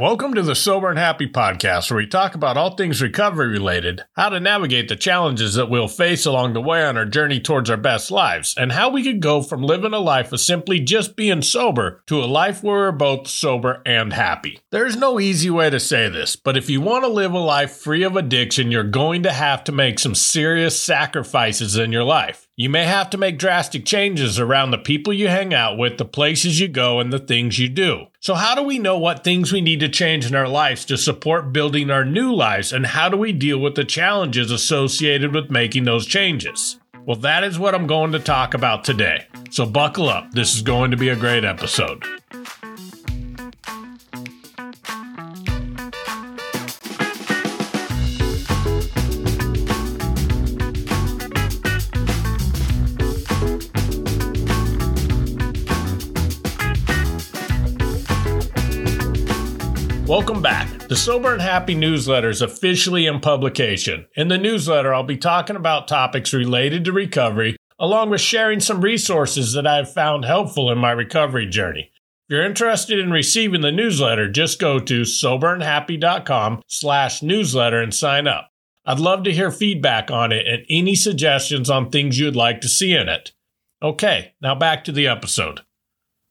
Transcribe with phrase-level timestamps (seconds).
[0.00, 4.02] Welcome to the Sober and Happy podcast, where we talk about all things recovery related,
[4.14, 7.68] how to navigate the challenges that we'll face along the way on our journey towards
[7.68, 11.16] our best lives, and how we could go from living a life of simply just
[11.16, 14.58] being sober to a life where we're both sober and happy.
[14.70, 17.72] There's no easy way to say this, but if you want to live a life
[17.72, 22.48] free of addiction, you're going to have to make some serious sacrifices in your life.
[22.60, 26.04] You may have to make drastic changes around the people you hang out with, the
[26.04, 28.08] places you go, and the things you do.
[28.20, 30.98] So, how do we know what things we need to change in our lives to
[30.98, 35.50] support building our new lives, and how do we deal with the challenges associated with
[35.50, 36.78] making those changes?
[37.06, 39.26] Well, that is what I'm going to talk about today.
[39.50, 40.30] So, buckle up.
[40.32, 42.04] This is going to be a great episode.
[60.10, 60.68] Welcome back.
[60.88, 64.08] The Sober and Happy newsletter is officially in publication.
[64.16, 68.80] In the newsletter, I'll be talking about topics related to recovery, along with sharing some
[68.80, 71.92] resources that I have found helpful in my recovery journey.
[72.28, 78.26] If you're interested in receiving the newsletter, just go to soberandhappy.com slash newsletter and sign
[78.26, 78.50] up.
[78.84, 82.68] I'd love to hear feedback on it and any suggestions on things you'd like to
[82.68, 83.30] see in it.
[83.80, 85.60] Okay, now back to the episode.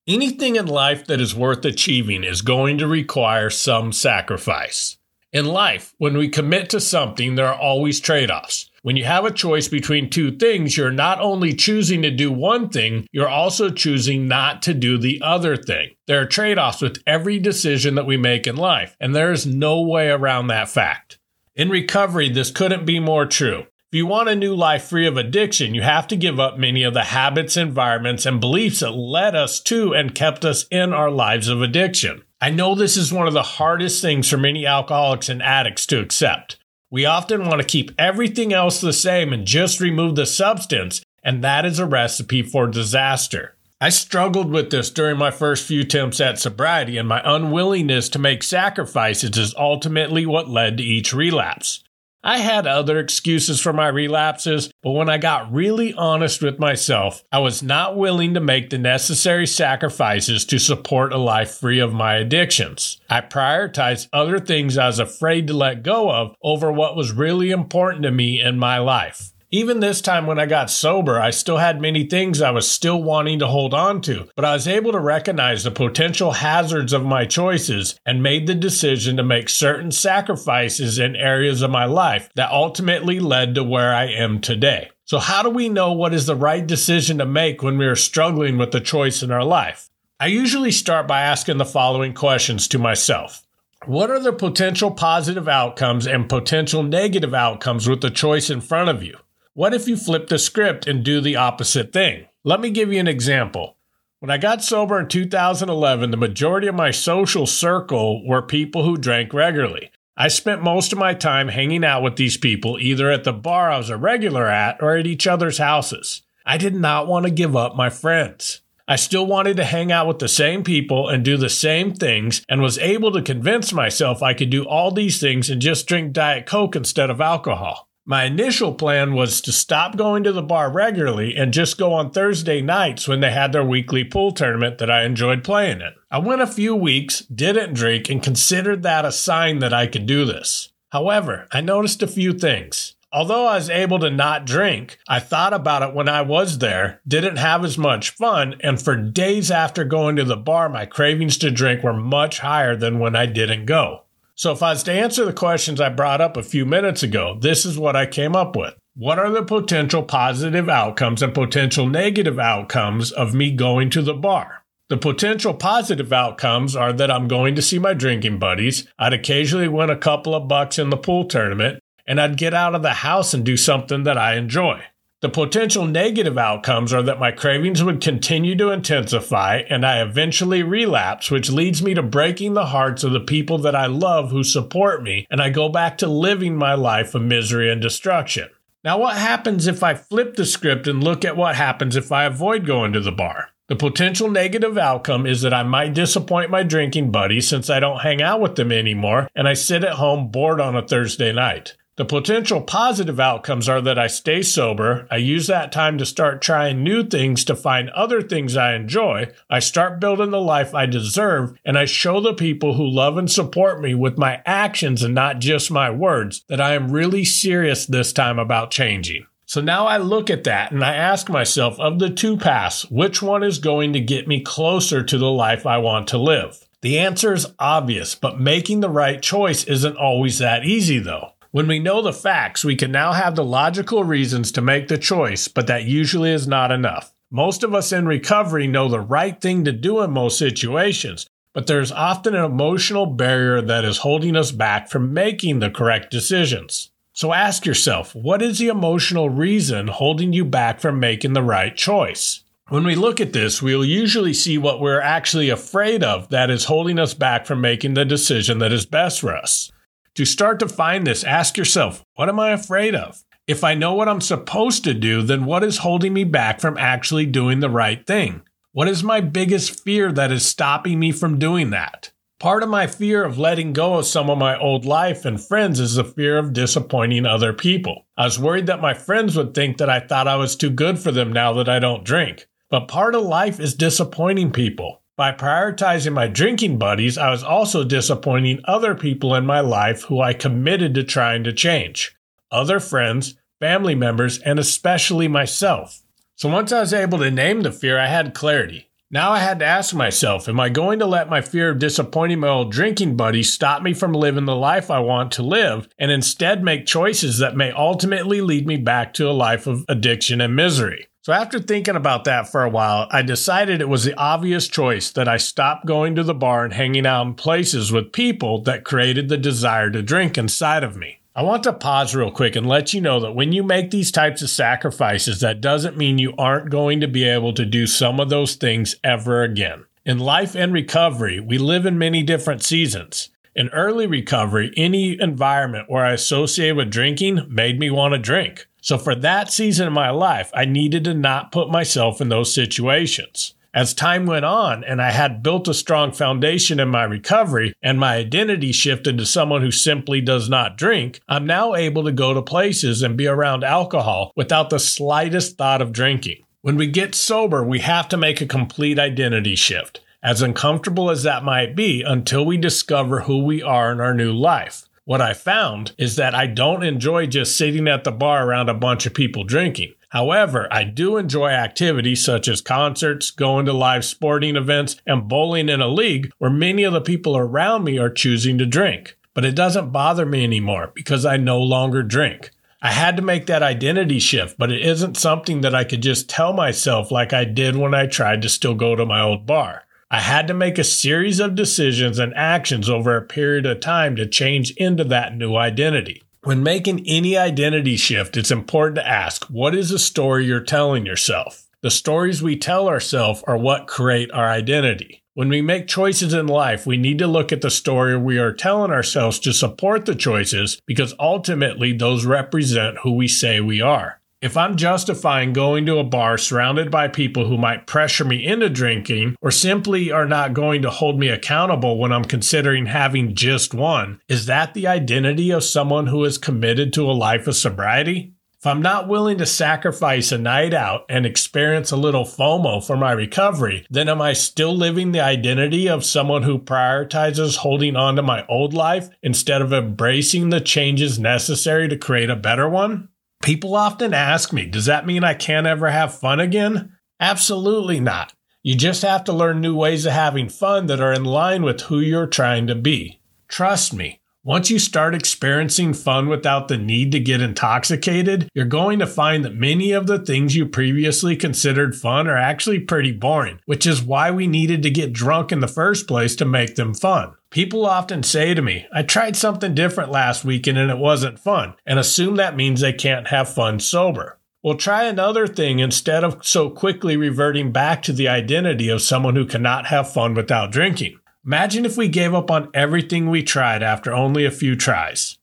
[0.09, 4.97] Anything in life that is worth achieving is going to require some sacrifice.
[5.31, 8.71] In life, when we commit to something, there are always trade offs.
[8.81, 12.69] When you have a choice between two things, you're not only choosing to do one
[12.69, 15.91] thing, you're also choosing not to do the other thing.
[16.07, 19.45] There are trade offs with every decision that we make in life, and there is
[19.45, 21.19] no way around that fact.
[21.55, 23.67] In recovery, this couldn't be more true.
[23.91, 26.83] If you want a new life free of addiction, you have to give up many
[26.83, 31.09] of the habits, environments, and beliefs that led us to and kept us in our
[31.09, 32.21] lives of addiction.
[32.39, 35.99] I know this is one of the hardest things for many alcoholics and addicts to
[35.99, 36.59] accept.
[36.91, 41.43] We often want to keep everything else the same and just remove the substance, and
[41.43, 43.55] that is a recipe for disaster.
[43.81, 48.19] I struggled with this during my first few attempts at sobriety, and my unwillingness to
[48.19, 51.83] make sacrifices is ultimately what led to each relapse.
[52.23, 57.23] I had other excuses for my relapses, but when I got really honest with myself,
[57.31, 61.93] I was not willing to make the necessary sacrifices to support a life free of
[61.93, 62.99] my addictions.
[63.09, 67.51] I prioritized other things I was afraid to let go of over what was really
[67.51, 69.31] important to me in my life.
[69.51, 73.01] Even this time when I got sober, I still had many things I was still
[73.01, 77.03] wanting to hold on to, but I was able to recognize the potential hazards of
[77.03, 82.29] my choices and made the decision to make certain sacrifices in areas of my life
[82.35, 84.91] that ultimately led to where I am today.
[85.05, 87.95] So, how do we know what is the right decision to make when we are
[87.95, 89.89] struggling with a choice in our life?
[90.19, 93.41] I usually start by asking the following questions to myself.
[93.87, 98.89] What are the potential positive outcomes and potential negative outcomes with the choice in front
[98.89, 99.17] of you?
[99.59, 102.27] What if you flip the script and do the opposite thing?
[102.45, 103.75] Let me give you an example.
[104.19, 108.95] When I got sober in 2011, the majority of my social circle were people who
[108.95, 109.91] drank regularly.
[110.15, 113.69] I spent most of my time hanging out with these people either at the bar
[113.69, 116.21] I was a regular at or at each other's houses.
[116.45, 118.61] I did not want to give up my friends.
[118.87, 122.45] I still wanted to hang out with the same people and do the same things
[122.47, 126.13] and was able to convince myself I could do all these things and just drink
[126.13, 127.88] Diet Coke instead of alcohol.
[128.09, 132.09] My initial plan was to stop going to the bar regularly and just go on
[132.09, 135.91] Thursday nights when they had their weekly pool tournament that I enjoyed playing in.
[136.09, 140.07] I went a few weeks, didn't drink, and considered that a sign that I could
[140.07, 140.69] do this.
[140.91, 142.95] However, I noticed a few things.
[143.13, 147.01] Although I was able to not drink, I thought about it when I was there,
[147.07, 151.37] didn't have as much fun, and for days after going to the bar, my cravings
[151.37, 154.05] to drink were much higher than when I didn't go.
[154.39, 157.37] So, if I was to answer the questions I brought up a few minutes ago,
[157.37, 158.73] this is what I came up with.
[158.95, 164.13] What are the potential positive outcomes and potential negative outcomes of me going to the
[164.13, 164.63] bar?
[164.87, 169.67] The potential positive outcomes are that I'm going to see my drinking buddies, I'd occasionally
[169.67, 172.93] win a couple of bucks in the pool tournament, and I'd get out of the
[172.93, 174.81] house and do something that I enjoy.
[175.21, 180.63] The potential negative outcomes are that my cravings would continue to intensify and I eventually
[180.63, 184.45] relapse, which leads me to breaking the hearts of the people that I love who
[184.45, 188.47] support me, and I go back to living my life of misery and destruction.
[188.85, 192.23] Now, what happens if I flip the script and look at what happens if I
[192.23, 193.49] avoid going to the bar?
[193.67, 197.99] The potential negative outcome is that I might disappoint my drinking buddies since I don't
[197.99, 201.75] hang out with them anymore and I sit at home bored on a Thursday night.
[201.99, 206.41] The potential positive outcomes are that I stay sober, I use that time to start
[206.41, 210.85] trying new things to find other things I enjoy, I start building the life I
[210.85, 215.13] deserve, and I show the people who love and support me with my actions and
[215.13, 219.25] not just my words that I am really serious this time about changing.
[219.45, 223.21] So now I look at that and I ask myself of the two paths, which
[223.21, 226.65] one is going to get me closer to the life I want to live?
[226.79, 231.33] The answer is obvious, but making the right choice isn't always that easy though.
[231.51, 234.99] When we know the facts, we can now have the logical reasons to make the
[234.99, 237.11] choice, but that usually is not enough.
[237.31, 241.25] Most of us in recovery know the right thing to do in most situations,
[241.55, 246.11] but there's often an emotional barrier that is holding us back from making the correct
[246.11, 246.91] decisions.
[247.13, 251.75] So ask yourself, what is the emotional reason holding you back from making the right
[251.75, 252.43] choice?
[252.67, 256.65] When we look at this, we'll usually see what we're actually afraid of that is
[256.65, 259.71] holding us back from making the decision that is best for us.
[260.19, 263.23] To start to find this, ask yourself, what am I afraid of?
[263.47, 266.77] If I know what I'm supposed to do, then what is holding me back from
[266.77, 268.41] actually doing the right thing?
[268.73, 272.11] What is my biggest fear that is stopping me from doing that?
[272.37, 275.79] Part of my fear of letting go of some of my old life and friends
[275.79, 278.05] is the fear of disappointing other people.
[278.17, 280.99] I was worried that my friends would think that I thought I was too good
[280.99, 282.45] for them now that I don't drink.
[282.69, 285.01] But part of life is disappointing people.
[285.19, 290.21] By prioritizing my drinking buddies, I was also disappointing other people in my life who
[290.21, 292.15] I committed to trying to change
[292.53, 296.03] other friends, family members, and especially myself.
[296.35, 298.91] So once I was able to name the fear, I had clarity.
[299.11, 302.39] Now I had to ask myself, am I going to let my fear of disappointing
[302.39, 306.11] my old drinking buddies stop me from living the life I want to live and
[306.11, 310.55] instead make choices that may ultimately lead me back to a life of addiction and
[310.55, 311.08] misery?
[311.29, 315.11] So, after thinking about that for a while, I decided it was the obvious choice
[315.11, 318.83] that I stop going to the bar and hanging out in places with people that
[318.83, 321.21] created the desire to drink inside of me.
[321.35, 324.11] I want to pause real quick and let you know that when you make these
[324.11, 328.19] types of sacrifices, that doesn't mean you aren't going to be able to do some
[328.19, 329.85] of those things ever again.
[330.07, 333.29] In life and recovery, we live in many different seasons.
[333.55, 338.65] In early recovery, any environment where I associated with drinking made me want to drink.
[338.81, 342.53] So for that season of my life, I needed to not put myself in those
[342.53, 343.53] situations.
[343.73, 347.99] As time went on and I had built a strong foundation in my recovery and
[347.99, 352.33] my identity shifted to someone who simply does not drink, I'm now able to go
[352.33, 356.43] to places and be around alcohol without the slightest thought of drinking.
[356.61, 361.23] When we get sober, we have to make a complete identity shift as uncomfortable as
[361.23, 364.88] that might be until we discover who we are in our new life.
[365.09, 368.75] What I found is that I don't enjoy just sitting at the bar around a
[368.75, 369.95] bunch of people drinking.
[370.09, 375.67] However, I do enjoy activities such as concerts, going to live sporting events, and bowling
[375.67, 379.17] in a league where many of the people around me are choosing to drink.
[379.33, 382.51] But it doesn't bother me anymore because I no longer drink.
[382.79, 386.29] I had to make that identity shift, but it isn't something that I could just
[386.29, 389.85] tell myself like I did when I tried to still go to my old bar.
[390.11, 394.15] I had to make a series of decisions and actions over a period of time
[394.15, 396.23] to change into that new identity.
[396.43, 401.05] When making any identity shift, it's important to ask what is the story you're telling
[401.05, 401.67] yourself?
[401.83, 405.21] The stories we tell ourselves are what create our identity.
[405.35, 408.51] When we make choices in life, we need to look at the story we are
[408.51, 414.18] telling ourselves to support the choices because ultimately those represent who we say we are.
[414.41, 418.69] If I'm justifying going to a bar surrounded by people who might pressure me into
[418.69, 423.73] drinking or simply are not going to hold me accountable when I'm considering having just
[423.73, 428.31] one, is that the identity of someone who is committed to a life of sobriety?
[428.57, 432.95] If I'm not willing to sacrifice a night out and experience a little FOMO for
[432.95, 438.15] my recovery, then am I still living the identity of someone who prioritizes holding on
[438.15, 443.09] to my old life instead of embracing the changes necessary to create a better one?
[443.49, 446.95] People often ask me, does that mean I can't ever have fun again?
[447.19, 448.31] Absolutely not.
[448.61, 451.81] You just have to learn new ways of having fun that are in line with
[451.81, 453.21] who you're trying to be.
[453.47, 458.97] Trust me, once you start experiencing fun without the need to get intoxicated, you're going
[458.97, 463.59] to find that many of the things you previously considered fun are actually pretty boring,
[463.65, 466.93] which is why we needed to get drunk in the first place to make them
[466.93, 467.33] fun.
[467.51, 471.73] People often say to me, I tried something different last weekend and it wasn't fun,
[471.85, 474.39] and assume that means they can't have fun sober.
[474.61, 479.35] Well, try another thing instead of so quickly reverting back to the identity of someone
[479.35, 481.18] who cannot have fun without drinking.
[481.45, 485.37] Imagine if we gave up on everything we tried after only a few tries.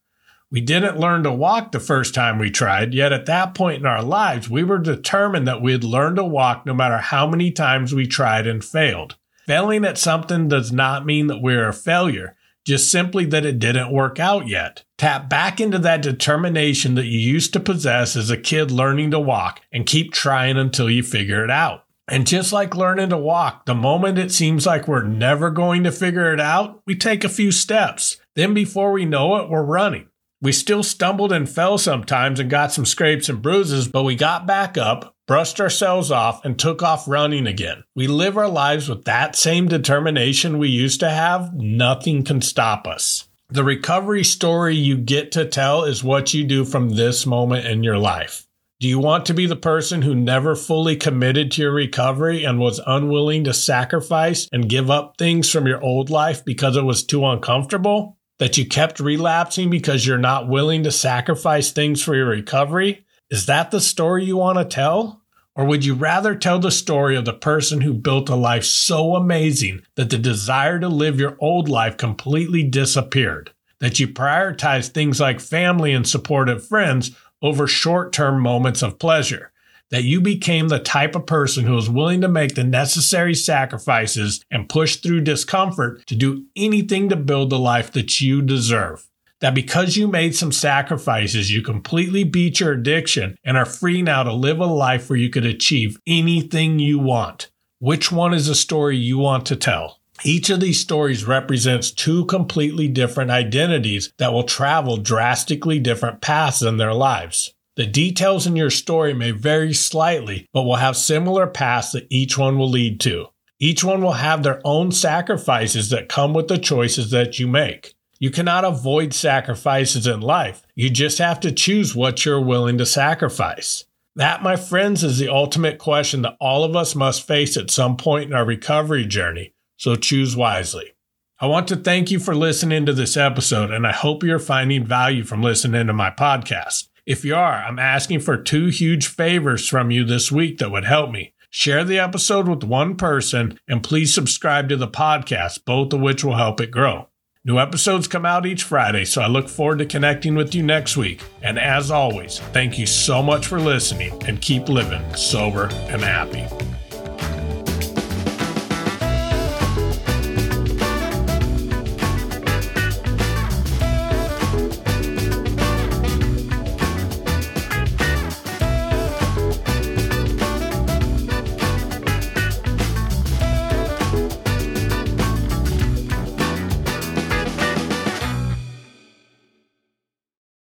[0.51, 3.87] We didn't learn to walk the first time we tried, yet at that point in
[3.87, 7.95] our lives, we were determined that we'd learn to walk no matter how many times
[7.95, 9.17] we tried and failed.
[9.47, 13.93] Failing at something does not mean that we're a failure, just simply that it didn't
[13.93, 14.85] work out yet.
[14.99, 19.21] Tap back into that determination that you used to possess as a kid learning to
[19.21, 21.86] walk and keep trying until you figure it out.
[22.09, 25.93] And just like learning to walk, the moment it seems like we're never going to
[25.93, 28.19] figure it out, we take a few steps.
[28.37, 30.09] Then before we know it, we're running.
[30.41, 34.47] We still stumbled and fell sometimes and got some scrapes and bruises, but we got
[34.47, 37.83] back up, brushed ourselves off, and took off running again.
[37.97, 41.55] We live our lives with that same determination we used to have.
[41.55, 43.29] Nothing can stop us.
[43.49, 47.83] The recovery story you get to tell is what you do from this moment in
[47.83, 48.46] your life.
[48.79, 52.59] Do you want to be the person who never fully committed to your recovery and
[52.59, 57.03] was unwilling to sacrifice and give up things from your old life because it was
[57.03, 58.19] too uncomfortable?
[58.39, 63.07] That you kept relapsing because you're not willing to sacrifice things for your recovery?
[63.31, 65.23] Is that the story you want to tell?
[65.55, 69.17] Or would you rather tell the story of the person who built a life so
[69.17, 73.53] amazing that the desire to live your old life completely disappeared?
[73.81, 79.53] That you prioritized things like family and supportive friends over short term moments of pleasure.
[79.91, 84.45] That you became the type of person who is willing to make the necessary sacrifices
[84.51, 89.09] and push through discomfort to do anything to build the life that you deserve.
[89.41, 94.25] That because you made some sacrifices, you completely beat your addiction and are free now
[94.25, 97.51] to live a life where you could achieve anything you want.
[97.79, 100.01] Which one is the story you want to tell?
[100.25, 106.63] Each of these stories represents two completely different identities that will travel drastically different paths
[106.63, 107.55] in their lives.
[107.77, 112.39] The details in your story may vary slightly, but will have similar paths that each
[112.39, 113.27] one will lead to.
[113.59, 117.95] Each one will have their own sacrifices that come with the choices that you make.
[118.19, 120.63] You cannot avoid sacrifices in life.
[120.75, 123.85] You just have to choose what you're willing to sacrifice.
[124.15, 127.99] That, my friends, is the ultimate question that all of us must face at some
[127.99, 130.93] point in our recovery journey so choose wisely.
[131.39, 134.87] I want to thank you for listening to this episode, and I hope you're finding
[134.87, 136.89] value from listening to my podcast.
[137.05, 140.85] If you are, I'm asking for two huge favors from you this week that would
[140.85, 141.35] help me.
[141.51, 146.25] Share the episode with one person, and please subscribe to the podcast, both of which
[146.25, 147.09] will help it grow.
[147.45, 150.97] New episodes come out each Friday, so I look forward to connecting with you next
[150.97, 151.23] week.
[151.43, 156.76] And as always, thank you so much for listening and keep living sober and happy.